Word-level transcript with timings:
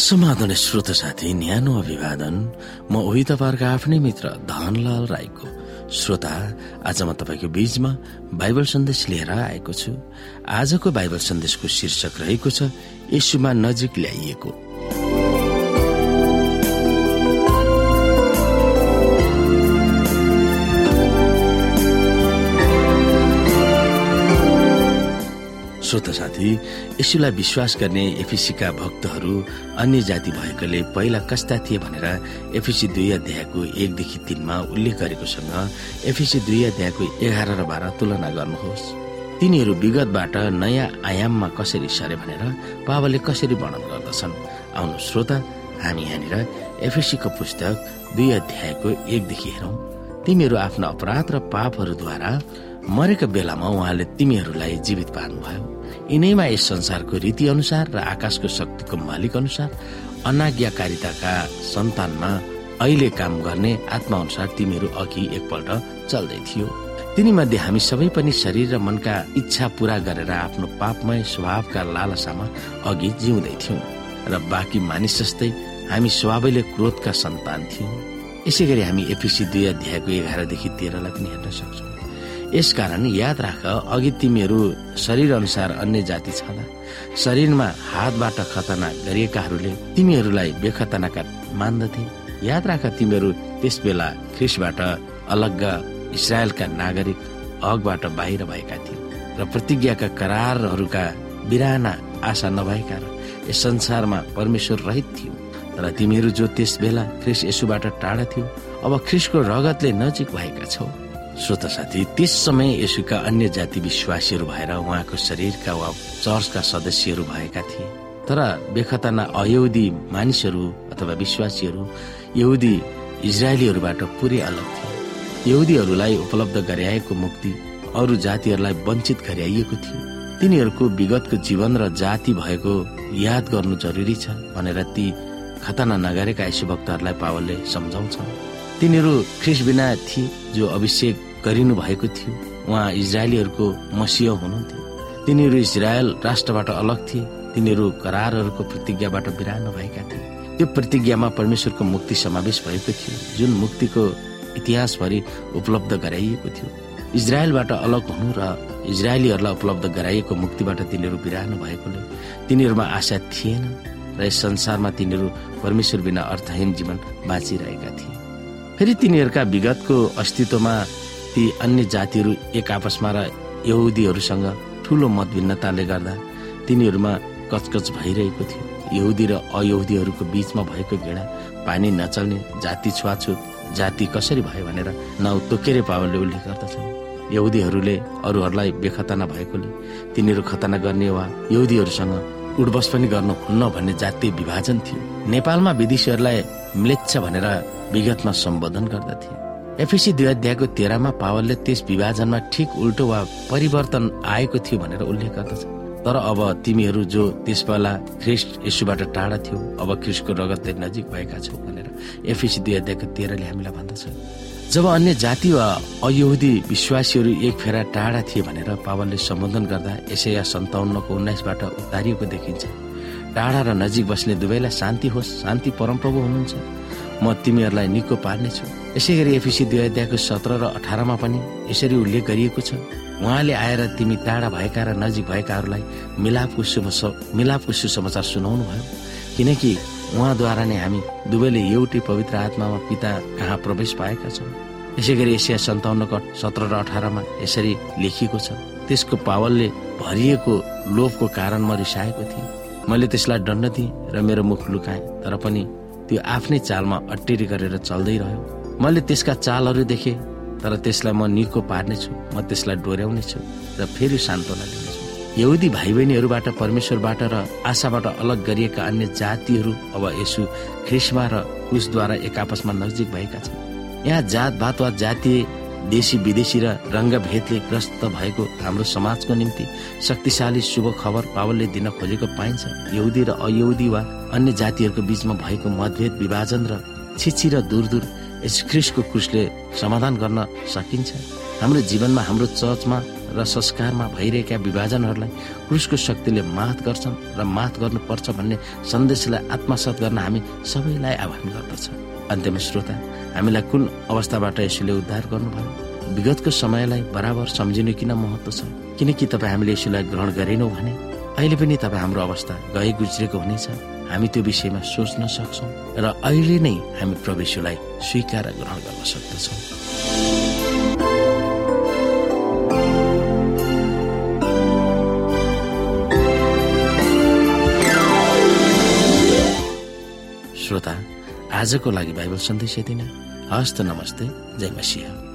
समाधान 0.00 0.52
श्रोत 0.56 0.90
साथी 0.96 1.32
न्यानो 1.34 1.72
अभिवादन। 1.76 2.34
म 2.88 2.94
उही 3.04 3.22
तपाईँहरूको 3.28 3.64
आफ्नै 3.64 3.98
मित्र 4.00 4.28
धनलाल 4.48 5.04
राईको 5.12 5.46
श्रोता। 5.92 6.32
आज 6.88 7.02
म 7.02 7.12
तपाईँको 7.20 7.48
बीचमा 7.52 7.90
बाइबल 8.32 8.64
सन्देश 8.64 9.00
लिएर 9.12 9.30
आएको 9.30 9.72
छु। 9.72 9.92
आजको 10.48 10.88
बाइबल 10.88 11.20
सन्देशको 11.20 11.68
शीर्षक 11.68 12.16
रहेको 12.16 12.48
छ 12.48 12.72
यसुमा 13.12 13.52
नजिक 13.52 13.92
ल्याइएको। 13.98 14.50
श्रोत 25.90 26.08
साथी 26.14 26.50
यसुलाई 27.00 27.30
विश्वास 27.34 27.76
गर्ने 27.80 28.04
एफिसीका 28.22 28.70
भक्तहरू 28.72 29.32
अन्य 29.82 30.00
जाति 30.08 30.30
भएकोले 30.30 30.82
पहिला 30.94 31.18
कस्ता 31.26 31.56
थिए 31.66 31.78
भनेर 31.82 32.06
एफिसी 32.56 32.88
दुई 32.94 33.10
अध्यायको 33.12 33.64
एकदेखि 33.74 34.18
तिनमा 34.28 34.58
उल्लेख 34.70 34.94
गरेकोसँग 35.00 35.50
एफिसी 36.06 36.40
दुई 36.46 36.62
अध्यायको 36.64 37.04
एघार 37.26 37.50
र 37.58 37.64
बाह्र 37.66 37.90
तुलना 37.98 38.30
गर्नुहोस्। 38.38 38.84
तिनीहरू 39.40 39.74
विगतबाट 39.82 40.36
नयाँ 40.62 40.86
आयाममा 41.10 41.48
कसरी 41.58 41.88
सरे 41.90 42.16
भनेर 42.22 42.42
पावलले 42.86 43.18
कसरी 43.26 43.54
वर्णन 43.58 43.82
गर्दछन्? 43.90 44.38
आउनु 44.78 44.98
श्रोता 45.02 45.36
हामी 45.82 46.02
यहाँनिर 46.06 46.34
एफिसीको 46.86 47.28
पुस्तक 47.34 47.72
दुई 48.14 48.30
अध्यायको 48.38 48.88
एकदेखि 49.10 49.50
हेरौँ। 49.50 49.74
तिमीहरू 50.22 50.56
आफ्ना 50.56 50.86
अपराध 50.94 51.26
र 51.34 51.38
पापहरूद्वारा 51.50 52.30
मरेको 52.88 53.26
बेलामा 53.26 53.66
उहाँले 53.68 54.04
तिमीहरूलाई 54.16 54.76
जीवित 54.86 55.10
पार्नुभयो। 55.16 55.62
यिनैमा 56.10 56.44
यस 56.44 56.68
संसारको 56.68 57.16
रीति 57.24 57.46
अनुसार 57.48 57.90
र 57.94 57.98
आकाशको 58.12 58.48
शक्तिको 58.48 58.96
मालिक 58.96 59.36
अनुसार 59.36 59.70
अनाज्ञाकारिताका 60.26 61.34
सन्तानमा 61.72 62.30
अहिले 62.80 63.08
काम 63.20 63.40
गर्ने 63.42 63.72
आत्मा 63.92 64.16
अनुसार 64.20 64.46
तिमीहरू 64.58 64.88
अघि 65.02 65.24
एकपल्ट 65.36 65.68
चल्दै 66.10 66.40
थियो। 66.48 66.66
तिनीमध्ये 67.16 67.58
हामी 67.58 67.80
सबै 67.80 68.08
पनि 68.16 68.32
शरीर 68.32 68.74
र 68.74 68.78
मनका 68.78 69.14
इच्छा 69.36 69.66
पूरा 69.78 69.96
गरेर 70.06 70.30
आफ्नो 70.30 70.66
पापमय 70.80 71.22
स्वभावका 71.32 71.82
लालसामा 71.94 72.46
अघि 72.90 73.10
जिउँदै 73.20 73.54
थियौँ 73.62 73.80
र 74.30 74.38
बाँकी 74.50 74.78
मानिस 74.90 75.18
जस्तै 75.20 75.48
हामी 75.90 76.08
स्वभावैले 76.08 76.62
क्रोधका 76.74 77.12
सन्तान 77.12 77.60
थियौँ। 77.70 77.92
यसै 78.48 78.64
गरी 78.66 78.82
हामी 78.88 79.02
एपिसी 79.14 79.44
दुई 79.52 79.64
अध्यायको 79.74 80.10
एघारदेखि 80.10 80.68
तेह्रलाई 80.78 81.12
पनि 81.12 81.28
हेर्न 81.28 81.50
सक्छौँ। 81.50 81.89
यसकारण 82.54 83.04
याद 83.06 83.40
राख 83.40 83.62
अघि 83.66 84.10
तिमीहरू 84.20 84.60
शरीर 84.98 85.32
अनुसार 85.34 85.70
अन्य 85.72 86.02
जाति 86.02 86.32
छला। 86.38 86.64
शरीरमा 87.16 87.66
हातबाट 87.92 88.38
खतना 88.52 88.88
गरिएकाहरूले 89.06 89.70
तिमीहरूलाई 89.96 90.50
बेखतनाका 90.62 91.22
मान्दथे। 91.60 92.04
याद 92.46 92.66
राख 92.66 92.86
तिमीहरू 92.98 93.30
त्यस 93.60 93.80
बेला 93.84 94.08
ख्रिसबाट 94.36 94.80
अलग 95.34 95.62
इसरायलका 96.14 96.66
नागरिक 96.74 97.18
अगबाट 97.64 98.06
बाहिर 98.18 98.44
भएका 98.50 98.76
थिए 98.84 98.98
र 99.38 99.44
प्रतिज्ञाका 99.52 100.08
करारहरूका 100.20 101.04
बिराना 101.50 101.92
आशा 102.24 102.48
नभएका 102.50 102.96
र 103.02 103.04
यस 103.48 103.62
संसारमा 103.62 104.18
परमेश्वर 104.36 104.78
रहित 104.88 105.06
थियो। 105.16 105.32
तर 105.76 105.90
तिमीहरू 105.98 106.30
जो 106.38 106.46
त्यस 106.56 106.72
बेला 106.82 107.04
ख्रिस 107.22 107.44
यसुबाट 107.44 107.86
टाढा 108.02 108.24
थियो 108.32 108.44
अब 108.84 108.92
ख्रिसको 109.06 109.38
रगतले 109.52 109.92
नजिक 110.02 110.28
भएका 110.34 110.64
छौ। 110.66 110.86
श्रोत 111.40 111.64
साथी 111.66 112.04
त्यस 112.16 112.32
समय 112.44 112.68
यसुका 112.84 113.18
अन्य 113.28 113.48
जाति 113.48 113.80
विश्वासीहरू 113.80 114.46
भएर 114.46 114.70
उहाँको 114.76 115.16
शरीरका 115.16 115.72
वा 115.72 115.88
चर्चका 116.24 116.60
सदस्यहरू 116.60 117.22
भएका 117.24 117.62
थिए। 117.62 117.86
तर 118.28 118.40
बेखतना 118.74 119.22
अयौदी 119.34 119.86
मानिसहरू 120.12 120.64
अथवा 120.92 121.14
विश्वासीहरू 121.16 121.86
यहुदी 122.36 122.74
इजरायलीहरूबाट 123.24 124.02
पुरै 124.20 124.40
अलग 124.40 124.66
थिए। 124.76 125.52
यहुदीहरूलाई 125.52 126.16
उपलब्ध 126.16 126.56
गराएको 126.68 127.14
मुक्ति 127.14 127.52
अरू 127.96 128.16
जातिहरूलाई 128.26 128.74
वञ्चित 128.88 129.18
गराइएको 129.28 129.76
थियो। 129.76 130.00
तिनीहरूको 130.40 130.84
विगतको 131.00 131.36
जीवन 131.48 131.76
र 131.76 131.88
जाति 131.94 132.32
भएको 132.34 132.74
याद 133.16 133.48
गर्नु 133.48 133.76
जरुरी 133.76 134.14
छ 134.14 134.36
भनेर 134.54 134.82
ती 134.92 135.06
खतना 135.64 135.96
नगरेका 135.96 136.44
यसु 136.44 136.66
भक्तहरूलाई 136.66 137.14
पावलले 137.16 137.56
सम्झाउँछ 137.72 138.14
तिनीहरू 138.80 139.12
ख्रिस 139.42 139.60
बिना 139.62 139.86
थिए 140.08 140.30
जो 140.54 140.66
अभिषेक 140.76 141.16
गरिनु 141.44 141.74
भएको 141.74 142.06
थियो। 142.08 142.32
उहाँ 142.68 142.92
इजरायलीहरूको 142.92 143.64
मसिह 143.94 144.30
हुनुहुन्थ्यो। 144.30 144.80
तिनीहरू 145.26 145.56
इजरायल 145.56 146.16
राष्ट्रबाट 146.24 146.70
अलग 146.70 146.98
थिए। 147.08 147.24
तिनीहरू 147.54 147.90
करारहरूको 148.04 148.62
प्रतिज्ञाबाट 148.64 149.28
बिरानो 149.28 149.70
भएका 149.72 150.02
थिए। 150.02 150.56
त्यो 150.56 150.66
प्रतिज्ञामा 150.66 151.28
परमेश्वरको 151.28 151.84
मुक्ति 151.84 152.14
समावेश 152.14 152.64
भएको 152.66 152.92
थियो। 152.92 153.16
जुन 153.38 153.50
मुक्तिको 153.60 154.02
इतिहासभरि 154.56 155.22
उपलब्ध 155.56 155.92
गराइएको 155.92 156.48
थियो। 156.48 156.70
इजरायलबाट 157.14 157.70
अलग 157.72 158.02
हुनु 158.08 158.32
र 158.36 158.42
इजरायलीहरूलाई 158.88 159.52
उपलब्ध 159.52 159.84
गराइएको 159.86 160.34
मुक्तिबाट 160.34 160.80
तिनीहरू 160.82 161.16
बिरानो 161.16 161.56
भएकोले 161.56 162.00
तिनीहरूमा 162.48 162.84
आशा 162.84 163.18
थिएन 163.18 163.62
र 164.18 164.24
यस 164.24 164.42
संसारमा 164.42 164.90
तिनीहरू 164.90 165.28
परमेश्वर 165.62 166.00
बिना 166.00 166.22
अर्थहीन 166.22 166.72
जीवन 166.74 166.96
बाँचिरहेका 167.26 167.90
थिए। 167.98 168.14
फेरि 168.78 168.94
तिनीहरूका 168.94 169.42
विगतको 169.42 169.96
अस्तित्वमा 170.18 170.74
ती 171.34 171.42
अन्य 171.62 171.84
जातिहरू 171.84 172.32
एक 172.58 172.70
आपसमा 172.70 173.10
र 173.16 173.18
यहुदीहरूसँग 173.66 174.46
ठुलो 174.84 175.08
मतभिन्नताले 175.08 175.84
गर्दा 175.90 176.14
तिनीहरूमा 176.66 177.12
कचकच 177.52 177.86
भइरहेको 177.98 178.44
थियो। 178.50 178.64
यहुदी 178.98 179.26
र 179.30 179.32
अयहुदीहरूको 179.54 180.24
बीचमा 180.32 180.62
भएको 180.70 180.96
घृणा 180.96 181.22
पानी 181.66 181.90
नचल्ने 181.90 182.38
जाति 182.62 182.90
छुवाछुत 182.90 183.38
जाति 183.78 184.06
कसरी 184.14 184.42
भयो 184.42 184.64
भनेर 184.66 184.88
नाउ 185.22 185.38
तोकेरे 185.50 185.82
पावरले 185.86 186.18
उल्लेख 186.18 186.42
गर्दछन्। 186.46 186.88
यहुदीहरूले 187.34 187.94
अरूहरूलाई 188.26 188.70
बेखतना 188.82 189.26
भएकोले 189.32 189.68
तिनीहरू 190.14 190.42
खतना 190.50 190.76
गर्ने 190.84 191.10
वा 191.16 191.24
यहुदीहरूसँग 191.54 192.14
उडबस 192.60 192.86
पनि 192.92 193.06
गर्नुहुन्न 193.06 193.62
भन्ने 193.74 193.92
जातीय 194.02 194.30
विभाजन 194.40 194.78
थियो। 194.86 194.98
नेपालमा 195.30 195.70
विदेशीहरूलाई 195.80 196.38
म्लेच्छ 196.82 197.12
भनेर 197.24 197.46
विगतमा 197.92 198.32
सम्बोधन 198.42 198.84
गर्दथे। 198.94 199.49
एफिसी 199.78 200.12
दुई 200.12 200.26
अध्यायको 200.26 200.66
तेह्रमा 200.76 201.10
पावलले 201.22 201.54
त्यस 201.64 201.84
विभाजनमा 201.88 202.38
ठिक 202.52 202.68
उल्टो 202.76 203.06
वा 203.06 203.20
परिवर्तन 203.50 204.04
आएको 204.26 204.58
थियो 204.58 204.78
भनेर 204.78 205.02
उल्लेख 205.02 205.32
गर्दछ। 205.36 205.62
तर 206.04 206.16
अब 206.16 206.40
तिमीहरू 206.64 207.04
जो 207.12 207.22
त्यस 207.44 207.60
बेला 207.68 207.92
ख्रिस्ट 208.22 208.48
यसुबाट 208.66 209.00
टाढा 209.14 209.36
थियो 209.46 209.58
अब 209.80 209.88
ख्रिस्टको 210.02 210.32
रगतले 210.32 210.72
नजिक 210.80 211.06
भएका 211.12 211.38
छौ 211.38 211.56
भनेर 211.56 211.86
एफिसी 212.32 212.60
दुई 212.60 212.74
अध्यायको 212.74 213.06
तेह्रले 213.16 213.46
हामीलाई 213.46 213.72
भन्दछ। 213.72 214.02
जब 214.72 214.86
अन्य 214.86 215.14
जाति 215.14 215.50
वा 215.52 215.66
अयहुदी 216.04 216.52
विश्वासीहरू 216.68 217.30
एक 217.48 217.54
फेरा 217.58 217.82
टाढा 217.94 218.20
थिए 218.28 218.42
भनेर 218.42 218.70
पावलले 218.86 219.16
सम्बोधन 219.18 219.64
गर्दा 219.66 219.92
यसै 220.12 220.42
सन्ताउन्नको 220.44 221.14
उन्नाइसबाट 221.14 221.62
उतारिएको 221.64 222.24
देखिन्छ। 222.32 222.62
टाढा 223.36 223.60
र 223.62 223.74
नजिक 223.76 224.06
बस्ने 224.08 224.34
दुवैलाई 224.42 224.70
शान्ति 224.70 225.08
होस् 225.14 225.30
शान्ति 225.42 225.70
परमप्रभु 225.80 226.18
हुनुहुन्छ। 226.18 226.54
म 227.22 227.34
तिमीहरूलाई 227.44 227.88
निको 227.88 228.16
पार्नेछु। 228.24 228.79
यसै 228.96 229.14
गरी 229.18 229.32
एफिसी 229.36 229.64
दुई 229.70 229.78
अध्यायको 229.88 230.16
सत्र 230.18 230.50
र 230.60 230.64
अठारमा 230.78 231.16
पनि 231.22 231.38
यसरी 231.70 231.96
उल्लेख 232.02 232.24
गरिएको 232.26 232.60
छ। 232.60 232.74
उहाँले 233.22 233.52
आएर 233.54 233.80
तिमी 233.94 234.16
टाढा 234.26 234.48
भएका 234.50 234.82
र 234.82 234.90
नजिक 234.98 235.24
भएकाहरूलाई 235.30 235.82
मिलापको 236.18 236.62
मिलापको 237.38 237.72
सुसमाचार 237.72 238.24
सुनाउनु 238.32 238.64
भयो 238.66 238.84
किनकि 239.36 239.70
उहाँद्वारा 240.18 240.64
नै 240.66 240.76
हामी 240.82 241.00
दुवैले 241.30 241.60
एउटै 241.70 242.00
पवित्र 242.08 242.34
आत्मामा 242.36 242.78
पिता 242.90 243.10
कहाँ 243.38 243.56
प्रवेश 243.64 243.90
पाएका 244.00 244.28
छौँ। 244.36 244.50
यसै 244.98 245.14
गरी 245.20 245.32
एसिया 245.38 245.56
सन्ताउन्नको 245.66 246.18
सत्र 246.42 246.62
र 246.66 246.74
अठारमा 246.82 247.22
यसरी 247.46 247.72
लेखिएको 248.02 248.38
छ 248.42 248.58
त्यसको 248.90 249.16
पावलले 249.22 249.68
भरिएको 250.02 250.54
लोभको 250.96 251.26
कारण 251.38 251.62
म 251.62 251.78
रिसाएको 251.78 252.22
थिएँ। 252.26 252.48
मैले 252.90 253.06
त्यसलाई 253.06 253.38
दण्ड 253.46 253.64
दिएँ 253.70 253.94
र 254.10 254.16
मेरो 254.26 254.42
मुख 254.50 254.66
लुकाएँ 254.74 255.22
तर 255.22 255.36
पनि 255.38 255.62
त्यो 256.08 256.18
आफ्नै 256.26 256.58
चालमा 256.68 256.96
अट्टेरी 257.14 257.46
गरेर 257.52 257.76
चल्दै 257.78 258.16
रह्यो। 258.18 258.59
मैले 258.80 259.00
त्यसका 259.04 259.34
चालहरू 259.36 259.84
देखेँ 259.84 260.16
तर 260.60 260.76
त्यसलाई 260.84 261.12
म 261.12 261.28
निको 261.28 261.60
पार्नेछु 261.68 262.10
म 262.32 262.40
त्यसलाई 262.48 262.76
डोर्याउने 262.80 263.22
छु 263.22 263.38
र 263.76 263.84
फेरि 263.96 264.18
सान्त्वना 264.18 264.64
दिनेछु। 264.72 265.00
यहुदी 265.36 265.68
भाइ 265.68 265.92
बहिनीहरूबाट 265.92 266.46
परमेश्वरबाट 266.56 267.20
र 267.32 267.34
आशाबाट 267.70 268.06
अलग 268.24 268.38
गरिएका 268.48 268.82
अन्य 268.82 269.06
जातिहरू 269.20 269.72
अब 269.96 270.04
यसु 270.20 270.42
ख्रिस्मा 270.88 271.24
र 271.32 271.34
कुशद्वारा 271.68 272.14
एक 272.26 272.38
आपसमा 272.40 272.72
नजिक 272.72 273.08
भएका 273.12 273.38
छन्। 273.44 273.58
यहाँ 274.08 274.22
जात 274.32 274.52
भात 274.62 274.80
वा 274.80 274.90
जातीय 274.96 275.38
देशी 275.92 276.16
विदेशी 276.24 276.58
र 276.64 276.66
रङ्गभेदले 276.96 277.58
ग्रस्त 277.68 278.00
भएको 278.16 278.42
हाम्रो 278.64 278.84
समाजको 278.96 279.34
निम्ति 279.34 279.64
शक्तिशाली 280.08 280.60
शुभ 280.72 280.86
खबर 281.00 281.22
पावलले 281.36 281.66
दिन 281.76 281.86
खोजेको 282.00 282.26
पाइन्छ। 282.32 282.62
यहुदी 282.96 283.22
र 283.28 283.30
अयहुदी 283.44 283.88
वा 283.92 284.00
अन्य 284.32 284.52
जातिहरूको 284.56 285.02
बीचमा 285.04 285.34
भएको 285.44 285.68
मतभेद 285.68 286.12
विभाजन 286.22 286.62
र 286.70 286.72
छिछि 287.20 287.48
र 287.52 287.60
दूर 287.68 287.86
दूर 287.92 288.04
यस 288.44 288.56
ख्रिसको 288.70 289.02
क्रुसले 289.12 289.42
समाधान 289.80 290.14
गर्न 290.22 290.38
सकिन्छ। 290.74 291.10
हाम्रो 291.60 291.80
जीवनमा 291.90 292.22
हाम्रो 292.28 292.46
चर्चमा 292.56 292.98
र 293.36 293.44
संस्कारमा 293.44 294.06
भइरहेका 294.16 294.56
विभाजनहरूलाई 294.66 295.30
क्रुसको 295.68 295.96
शक्तिले 295.96 296.42
मात 296.56 296.78
गर्छन् 296.86 297.38
र 297.38 297.40
मात 297.44 297.74
गर्नुपर्छ 297.80 298.26
भन्ने 298.38 298.56
सन्देशलाई 298.90 299.40
आत्मसात 299.54 299.96
गर्न 300.00 300.18
हामी 300.18 300.40
सबैलाई 300.72 301.14
आह्वान 301.24 301.48
गर्दछ। 301.54 301.84
अन्त्यमा 302.32 302.60
श्रोता 302.66 302.94
हामीलाई 303.36 303.62
कुन 303.70 303.82
अवस्थाबाट 304.10 304.56
यसुले 304.60 304.92
उद्धार 305.00 305.24
गर्नुभयो? 305.32 305.70
विगतको 306.16 306.50
समयलाई 306.50 307.02
बराबर 307.14 307.46
सम्झिनु 307.58 307.92
किन 308.00 308.12
महत्व 308.24 308.50
छ? 308.50 308.60
किनकि 308.98 309.26
तपाईँ 309.30 309.52
हामीले 309.52 309.72
यसुलाई 309.72 310.02
ग्रहण 310.10 310.28
गरेनौँ 310.32 310.70
भने 310.74 310.92
अहिले 311.38 311.56
पनि 311.60 311.76
तपाईँ 311.76 312.00
हाम्रो 312.00 312.20
अवस्था 312.22 312.54
गए 312.74 312.92
गुज्रेको 312.98 313.38
हुनेछ। 313.38 313.66
हामी 314.10 314.28
त्यो 314.34 314.42
विषयमा 314.42 314.80
सोच्न 314.94 315.26
सक्छौँ 315.36 315.70
र 316.02 316.04
अहिले 316.26 316.58
नै 316.66 316.74
हामी 316.98 317.14
प्रवेशलाई 317.24 317.76
स्वीकार 318.08 318.46
ग्रहण 318.58 318.78
गर्न 318.86 319.00
सक्दछौँ। 319.12 319.58
श्रोता 330.62 330.94
आजको 331.60 331.88
लागि 331.90 332.12
बाइबल 332.18 332.38
सन्देश 332.48 332.78
यति 332.78 332.94
नै। 332.94 333.06
हस्त 333.50 333.80
नमस्ते 333.80 334.26
जय 334.58 334.70
मसिंह। 334.78 335.29